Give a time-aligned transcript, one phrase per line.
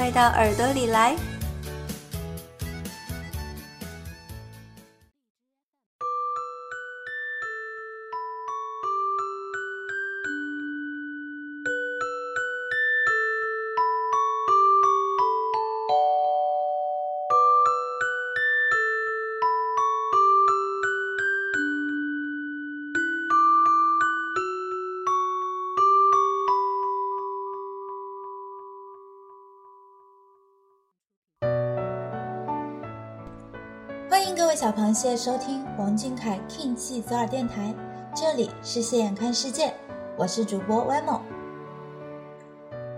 [0.00, 1.14] 快到耳朵里来！
[34.60, 37.74] 小螃蟹收听王俊凯 King 气左耳电台，
[38.14, 39.72] 这里是蟹眼看世界，
[40.18, 41.20] 我是主播 Wemo。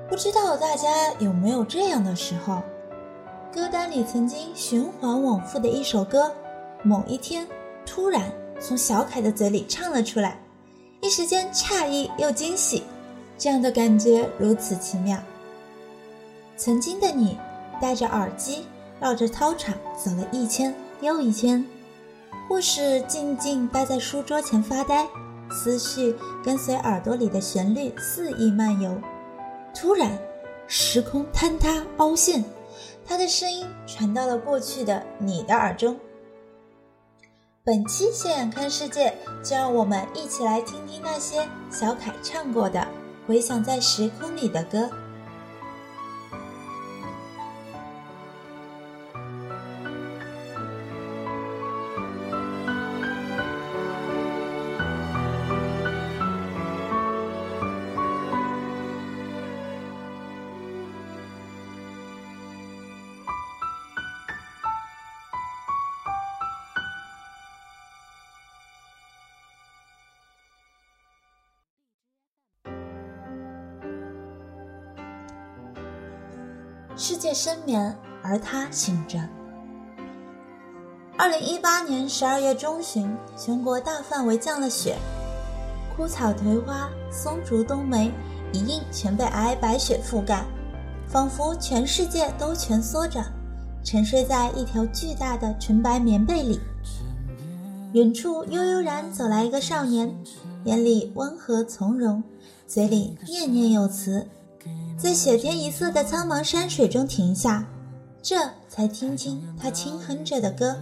[0.09, 2.63] 不知道大家有没有这样的时候，
[3.55, 6.33] 歌单里曾经循环往复的一首歌，
[6.83, 7.47] 某一天
[7.87, 8.25] 突然
[8.59, 10.37] 从小凯的嘴里唱了出来，
[11.01, 12.83] 一时间诧异又惊喜，
[13.39, 15.17] 这样的感觉如此奇妙。
[16.57, 17.39] 曾经的你
[17.81, 18.67] 戴着耳机，
[18.99, 20.75] 绕着操场走了一圈。
[21.03, 21.67] 又一圈，
[22.49, 25.05] 护士静静待在书桌前发呆，
[25.51, 28.97] 思绪跟随耳朵里的旋律肆意漫游。
[29.75, 30.17] 突然，
[30.69, 32.45] 时空坍塌凹陷，
[33.05, 35.99] 他的声音传到了过去的你的耳中。
[37.65, 42.87] 本期《现眼看世界》，就让我们一起来听听那些小凯唱过的、
[43.27, 44.89] 回响在时空里的歌。
[77.05, 79.19] 世界深眠，而他醒着。
[81.19, 84.97] 二零一八年十二月中旬，全国大范围降了雪，
[85.97, 88.13] 枯草颓花、松竹冬梅
[88.53, 90.45] 一应全被皑皑白雪覆盖，
[91.09, 93.21] 仿佛全世界都蜷缩着，
[93.83, 96.61] 沉睡在一条巨大的纯白棉被里。
[97.95, 100.15] 远处悠悠然走来一个少年，
[100.67, 102.23] 眼里温和从容，
[102.69, 104.29] 嘴里念念有词。
[104.97, 107.65] 在雪天一色的苍茫山水中停下，
[108.23, 108.37] 这
[108.69, 110.77] 才听清他轻哼着的歌。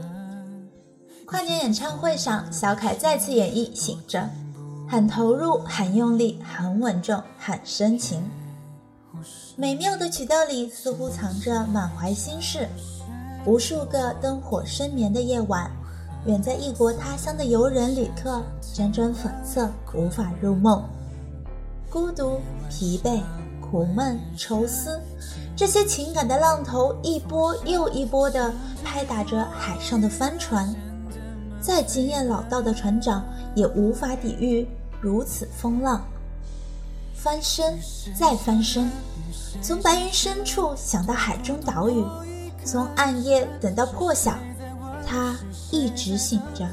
[1.24, 4.18] 跨年演唱会上，小凯再次演绎《醒着》，
[4.90, 8.22] 很投入，很用力，很稳重，很深情。
[9.56, 12.68] 美妙的曲调里似乎藏着满怀心事。
[13.46, 15.70] 无数个灯火深眠的夜晚，
[16.26, 20.84] 远在异国他乡的游人旅客辗转反侧，无法入梦，
[21.88, 23.22] 孤独，疲惫。
[23.70, 25.00] 苦闷、愁思，
[25.54, 30.74] 这些情感的浪头一波又一波地拍打着海上的帆船，
[31.60, 34.66] 再经验老道的船长也无法抵御
[35.00, 36.04] 如此风浪。
[37.14, 37.78] 翻身，
[38.18, 38.90] 再翻身，
[39.62, 42.04] 从白云深处想到海中岛屿，
[42.64, 44.34] 从暗夜等到破晓，
[45.06, 45.36] 他
[45.70, 46.66] 一直醒着。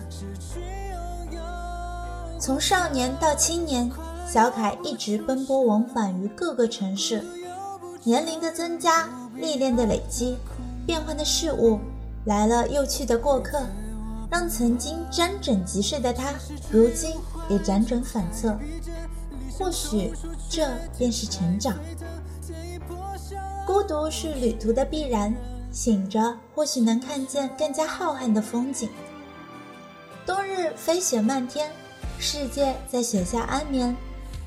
[2.39, 3.87] 从少年到青年。
[4.27, 7.23] 小凯一直奔波往返于各个城市，
[8.03, 10.37] 年龄的增加，历练的累积，
[10.85, 11.79] 变幻的事物，
[12.25, 13.65] 来了又去的过客，
[14.29, 16.33] 让曾经沾枕即睡的他，
[16.69, 17.15] 如今
[17.49, 18.59] 也辗转反侧。
[19.57, 20.11] 或许
[20.49, 20.67] 这
[20.97, 21.77] 便是成长。
[23.65, 25.33] 孤独是旅途的必然，
[25.71, 28.89] 醒着或许能看见更加浩瀚的风景。
[30.25, 31.71] 冬日飞雪漫天，
[32.19, 33.95] 世界在雪下安眠。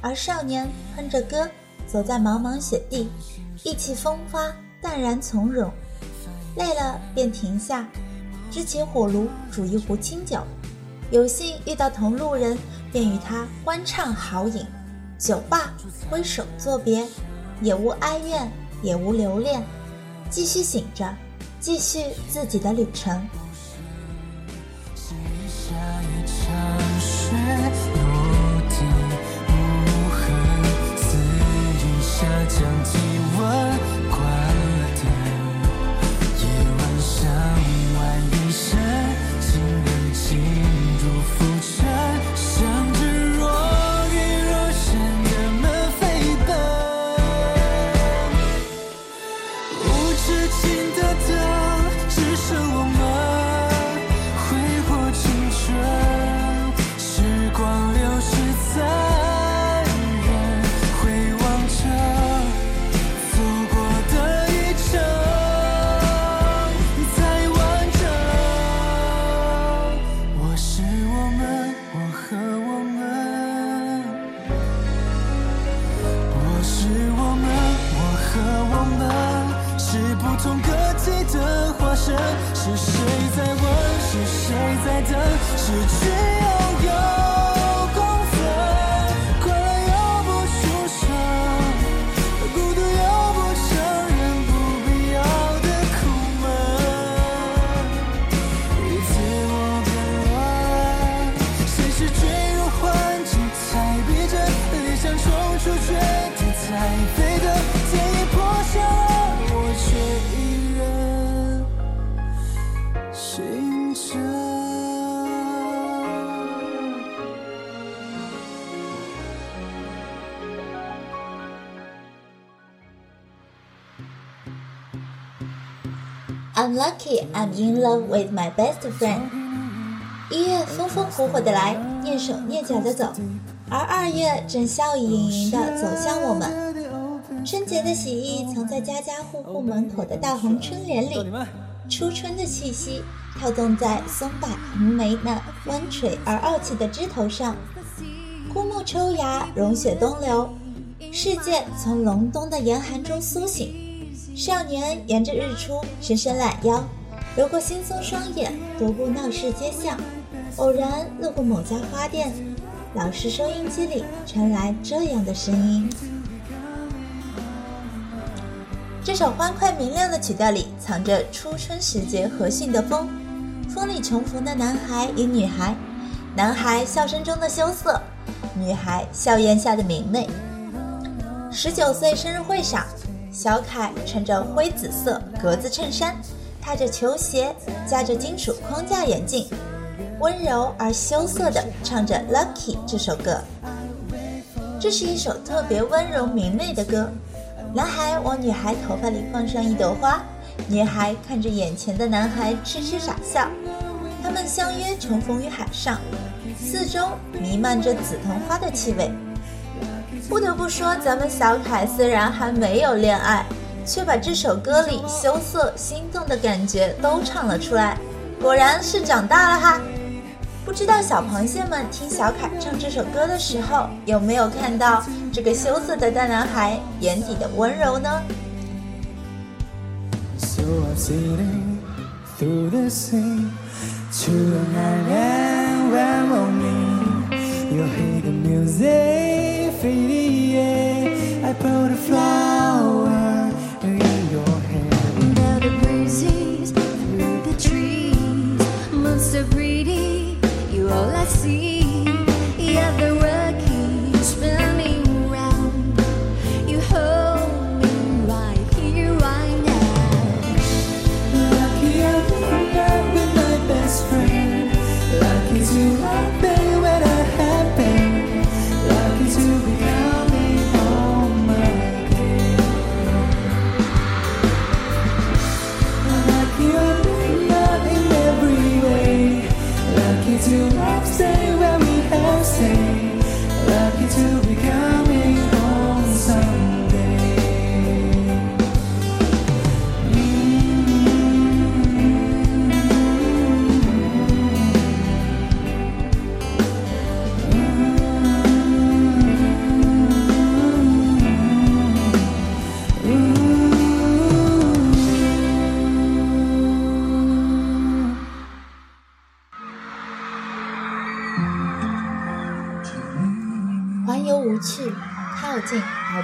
[0.03, 1.49] 而少年哼着歌，
[1.87, 3.11] 走在茫茫雪地，
[3.65, 4.51] 意气风发，
[4.81, 5.71] 淡然从容。
[6.57, 7.87] 累了便停下，
[8.51, 10.41] 支起火炉煮一壶清酒。
[11.11, 12.57] 有幸遇到同路人，
[12.93, 14.65] 便与他欢畅好饮。
[15.19, 15.73] 酒罢，
[16.09, 17.07] 挥手作别，
[17.61, 18.51] 也无哀怨，
[18.83, 19.63] 也无留恋，
[20.31, 21.15] 继续醒着，
[21.61, 23.21] 继续自己的旅程。
[24.97, 27.37] 下一场雪
[32.61, 33.10] 想起
[83.37, 83.65] 在问？
[84.01, 84.55] 是谁
[84.85, 85.13] 在等？
[85.57, 86.70] 失去又
[126.91, 129.31] lucky I'm in love with my best friend。
[130.31, 133.13] 一月风风火火的来，蹑手蹑脚的走，
[133.69, 137.45] 而二月正笑意盈盈的走向我们。
[137.45, 141.15] 春节的喜意藏在家家户户门口的大红春联里，
[141.89, 143.03] 初春的气息
[143.39, 147.57] 跳动在松柏、红梅那弯垂而傲气的枝头上。
[148.53, 150.51] 枯木抽芽，融雪东流，
[151.13, 153.90] 世界从隆冬的严寒中苏醒。
[154.35, 156.83] 少年沿着日出伸伸懒腰，
[157.37, 159.99] 揉过惺忪双眼，踱步闹市街巷，
[160.57, 162.33] 偶然路过某家花店，
[162.95, 165.91] 老式收音机里传来这样的声音。
[169.05, 173.09] 这首欢快明亮的曲调里藏着初春时节和煦的风，
[173.69, 175.75] 风里重逢的男孩与女孩，
[176.37, 178.01] 男孩笑声中的羞涩，
[178.55, 180.27] 女孩笑颜下的明媚。
[181.51, 182.87] 十九岁生日会上，
[183.33, 186.17] 小凯穿着灰紫色格子衬衫，
[186.61, 187.55] 踏着球鞋，
[187.89, 189.49] 夹着金属框架眼镜，
[190.19, 193.41] 温柔而羞涩地唱着《Lucky》这首歌。
[194.81, 197.09] 这是一首特别温柔明媚的歌。
[197.73, 200.25] 男孩往女孩头发里放上一朵花，
[200.67, 203.47] 女孩看着眼前的男孩痴痴傻笑。
[204.23, 206.01] 他们相约重逢于海上，
[206.59, 209.09] 四周弥漫着紫藤花的气味。
[210.31, 213.45] 不得不说，咱们小凯虽然还没有恋爱，
[213.85, 217.99] 却把这首歌里羞涩、心动的感觉都唱了出来，
[218.41, 219.81] 果然是长大了哈。
[220.65, 228.09] 不知道小螃蟹们听小凯唱这首歌的时候，有没有看到这个羞涩的大男孩眼底的温柔呢
[237.73, 239.50] ？You hear the music
[239.83, 243.51] I put a flower
[243.83, 245.71] in your hand Now the
[246.73, 248.61] through the trees,
[250.71, 251.70] you all I see.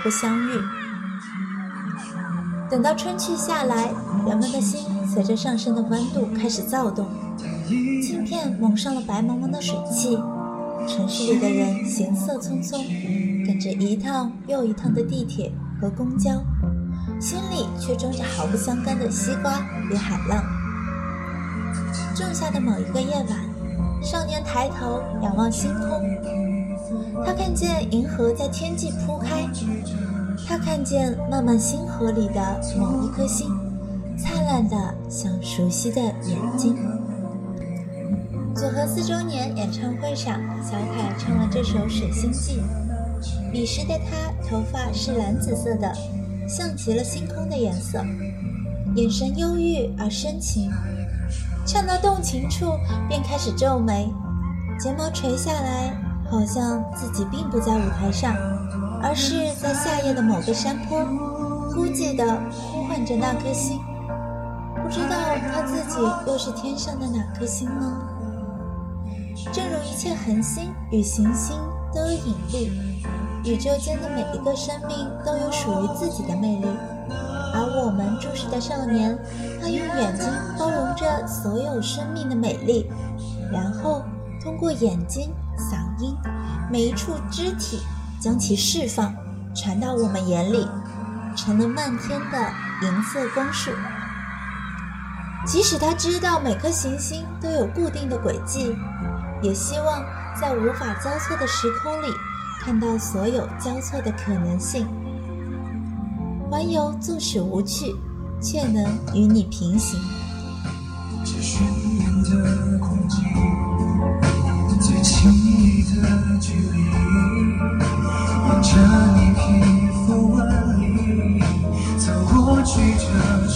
[0.06, 0.50] 不相遇。
[2.70, 3.92] 等到春去夏来，
[4.24, 7.08] 人们的心随着上升的温度开始躁动，
[8.00, 10.16] 镜片蒙上了白茫茫的水汽，
[10.86, 12.86] 城市里的人行色匆匆，
[13.44, 16.30] 赶着一趟又一趟的地铁和公交，
[17.20, 19.58] 心里却装着毫不相干的西瓜
[19.90, 20.44] 与海浪。
[22.14, 26.00] 仲夏的某一个夜晚，少年抬头仰望星空，
[27.24, 29.48] 他看见银河在天际铺开，
[30.46, 33.48] 他看见漫漫星河里的某一颗星，
[34.18, 34.76] 灿烂的
[35.08, 36.76] 像熟悉的眼睛。
[38.54, 42.60] 组合四周年演唱会上，小凯唱了这首《水星记》。
[43.52, 45.92] 彼时的他头发是蓝紫色的，
[46.48, 48.04] 像极了星空的颜色，
[48.94, 50.70] 眼神忧郁而深情。
[51.66, 52.72] 唱到动情处，
[53.08, 54.08] 便开始皱眉，
[54.78, 55.92] 睫毛垂下来，
[56.30, 58.34] 好像自己并不在舞台上，
[59.02, 61.04] 而是在夏夜的某个山坡，
[61.72, 63.78] 孤寂地呼唤着那颗星。
[64.82, 65.16] 不知道
[65.52, 68.02] 他自己又是天上的哪颗星呢？
[69.52, 71.56] 正如一切恒星与行星
[71.94, 72.72] 都有引力，
[73.44, 76.66] 宇宙间的每一个生命都有属于自己的魅力。
[77.54, 79.16] 而我们注视的少年，
[79.60, 80.26] 他用眼睛
[80.58, 82.90] 包容着所有生命的美丽，
[83.52, 84.02] 然后
[84.42, 85.32] 通过眼睛、
[85.98, 86.16] 音、
[86.70, 87.80] 每一处肢体，
[88.20, 89.14] 将其释放，
[89.54, 90.66] 传到我们眼里，
[91.36, 93.70] 成了漫天的银色光束。
[95.46, 98.74] 即使他知道每颗行星都有固定的轨迹，
[99.42, 100.04] 也希望
[100.40, 102.06] 在无法交错的时空里，
[102.60, 104.86] 看到所有交错的可能性。
[106.50, 107.94] 环游纵使无趣，
[108.40, 108.84] 却能
[109.14, 110.00] 与你平行。
[122.76, 123.55] 过去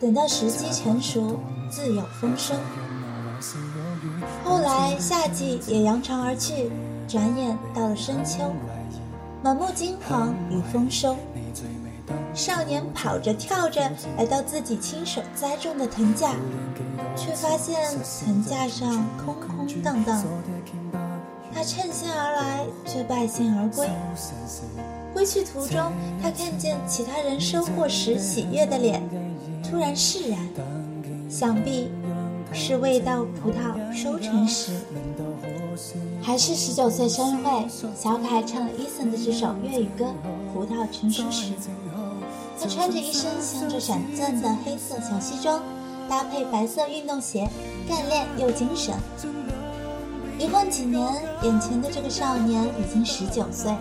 [0.00, 2.56] 等到时机成熟，自有风声。
[4.44, 6.70] 后来夏季也扬长而去，
[7.08, 8.52] 转眼到了深秋，
[9.42, 11.16] 满目金黄与丰收。
[12.32, 16.32] 少年跑着跳着来到自己亲手栽种的藤架，
[17.16, 17.76] 却发现
[18.24, 20.22] 藤架上空空荡荡。
[21.52, 23.88] 他趁兴而来，却败兴而归。
[25.12, 29.02] 归去途中，他看见其他人收获时喜悦的脸，
[29.70, 30.38] 突然释然，
[31.28, 31.90] 想必
[32.54, 34.72] 是未到葡萄收成时。
[36.22, 40.06] 还是十九岁生日会，小凯唱了 Eason 的这首粤语歌
[40.52, 41.52] 《葡萄成熟时》。
[42.58, 45.62] 他穿着一身镶着闪钻的黑色小西装，
[46.08, 47.46] 搭配白色运动鞋，
[47.86, 48.94] 干练又精神。
[50.38, 51.06] 一晃几年，
[51.42, 53.72] 眼前的这个少年已经十九岁，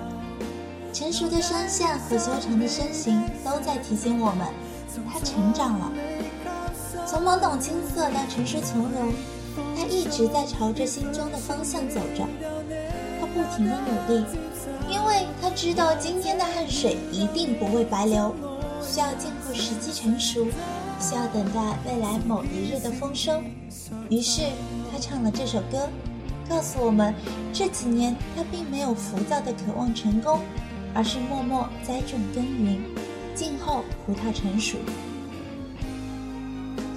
[0.91, 4.47] 成熟的身线和修长的身形都在提醒我们，
[5.11, 5.91] 他成长了。
[7.05, 9.13] 从懵懂青涩到成熟从容，
[9.75, 12.25] 他一直在朝着心中的方向走着。
[13.19, 14.25] 他不停的努力，
[14.89, 18.33] 因为他知道今天的汗水一定不会白流，
[18.81, 20.45] 需要静候时机成熟，
[20.99, 23.41] 需要等待未来某一日的丰收。
[24.09, 24.41] 于是
[24.91, 25.89] 他唱了这首歌，
[26.49, 27.13] 告诉我们
[27.53, 30.41] 这几年他并没有浮躁的渴望成功，
[30.93, 32.79] 而是默默栽种耕耘，
[33.37, 34.77] 静候葡萄成熟。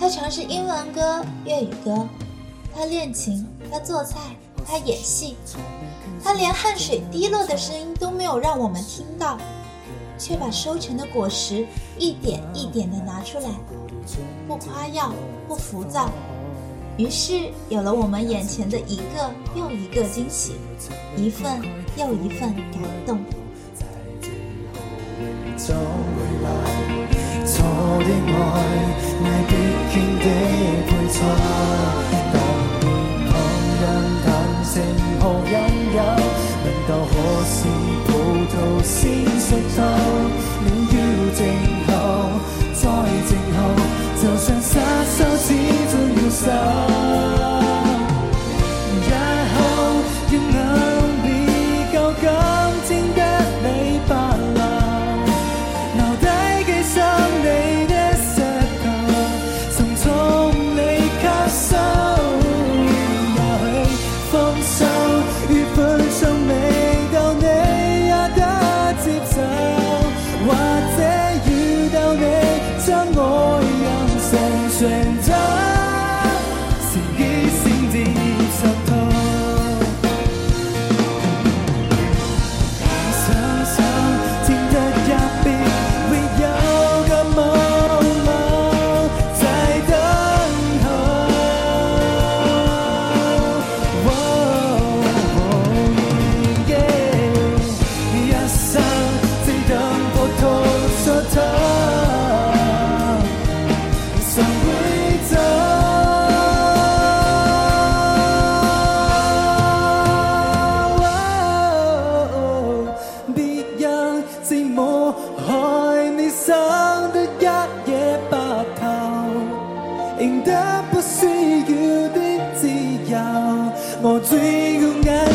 [0.01, 2.09] 他尝试英文歌、粤语歌，
[2.75, 4.17] 他练琴，他做菜，
[4.67, 5.37] 他演戏，
[6.25, 9.37] 他连汗水滴落的声音都没有让我们听到，
[10.17, 11.67] 却把收成的果实
[11.99, 13.51] 一点一点的拿出来，
[14.49, 15.13] 不夸耀，
[15.47, 16.11] 不浮躁，
[16.97, 20.55] 于是有了我们眼前的一个又一个惊喜，
[21.19, 21.61] 一份
[21.99, 23.19] 又一份感动。
[25.67, 26.49] 走回来，
[27.45, 27.53] 错
[28.01, 28.57] 的爱，
[29.21, 29.53] 你必
[29.93, 30.25] 经的
[30.87, 31.19] 配菜。
[32.33, 32.35] 特
[32.81, 32.83] 別
[33.29, 33.31] 旁
[33.81, 33.83] 人
[34.25, 34.27] 谈
[34.65, 34.73] 情
[35.21, 35.53] 何引
[35.95, 35.99] 诱，
[36.65, 37.13] 问到何
[37.45, 37.59] 时
[38.07, 38.09] 葡
[38.49, 38.53] 萄
[38.83, 38.99] 先
[39.39, 39.79] 熟透。
[40.65, 40.99] 你要
[41.35, 41.39] 静
[41.87, 41.91] 候，
[42.73, 42.83] 再
[43.29, 43.59] 静候，
[44.23, 44.49] 就算
[123.11, 123.19] 要，
[124.03, 125.27] 我最勇敢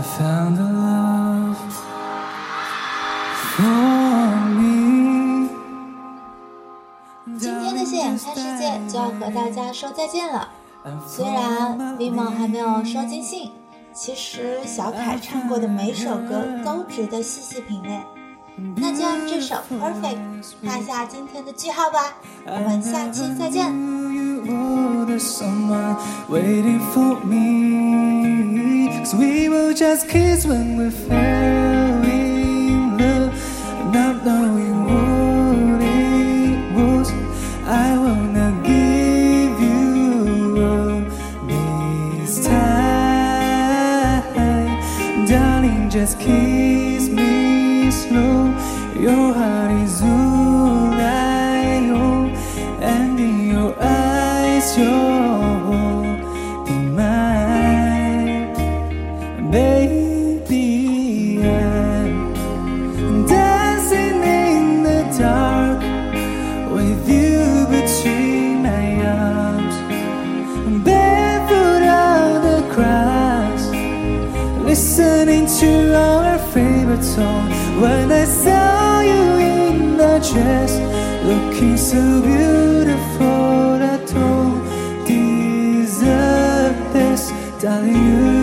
[0.00, 1.56] I found a love
[3.54, 5.50] for me.
[7.38, 10.48] 今天的谢眼看世界就要和大家说再见了。
[11.06, 13.52] 虽然 v 梦还没有收尽兴，
[13.92, 18.00] 其实小凯唱过的每首歌都值得细细品味。
[18.76, 20.16] 那就用这首 Perfect
[20.64, 22.14] 画下今天的句号吧。
[22.46, 23.70] 我们下期再见。
[29.00, 33.32] Cause we were just kids when we fell in love.
[33.94, 37.10] Not knowing what it was.
[37.64, 41.08] I wanna give you up
[41.48, 43.06] this time.
[45.26, 48.52] Darling, just kiss me slow.
[49.00, 50.49] Your heart is all
[77.02, 77.80] favorite.
[77.80, 80.72] When I saw you in the dress,
[81.24, 84.60] looking so beautiful, I don't
[85.06, 87.32] deserve this.
[87.60, 88.39] Darling, you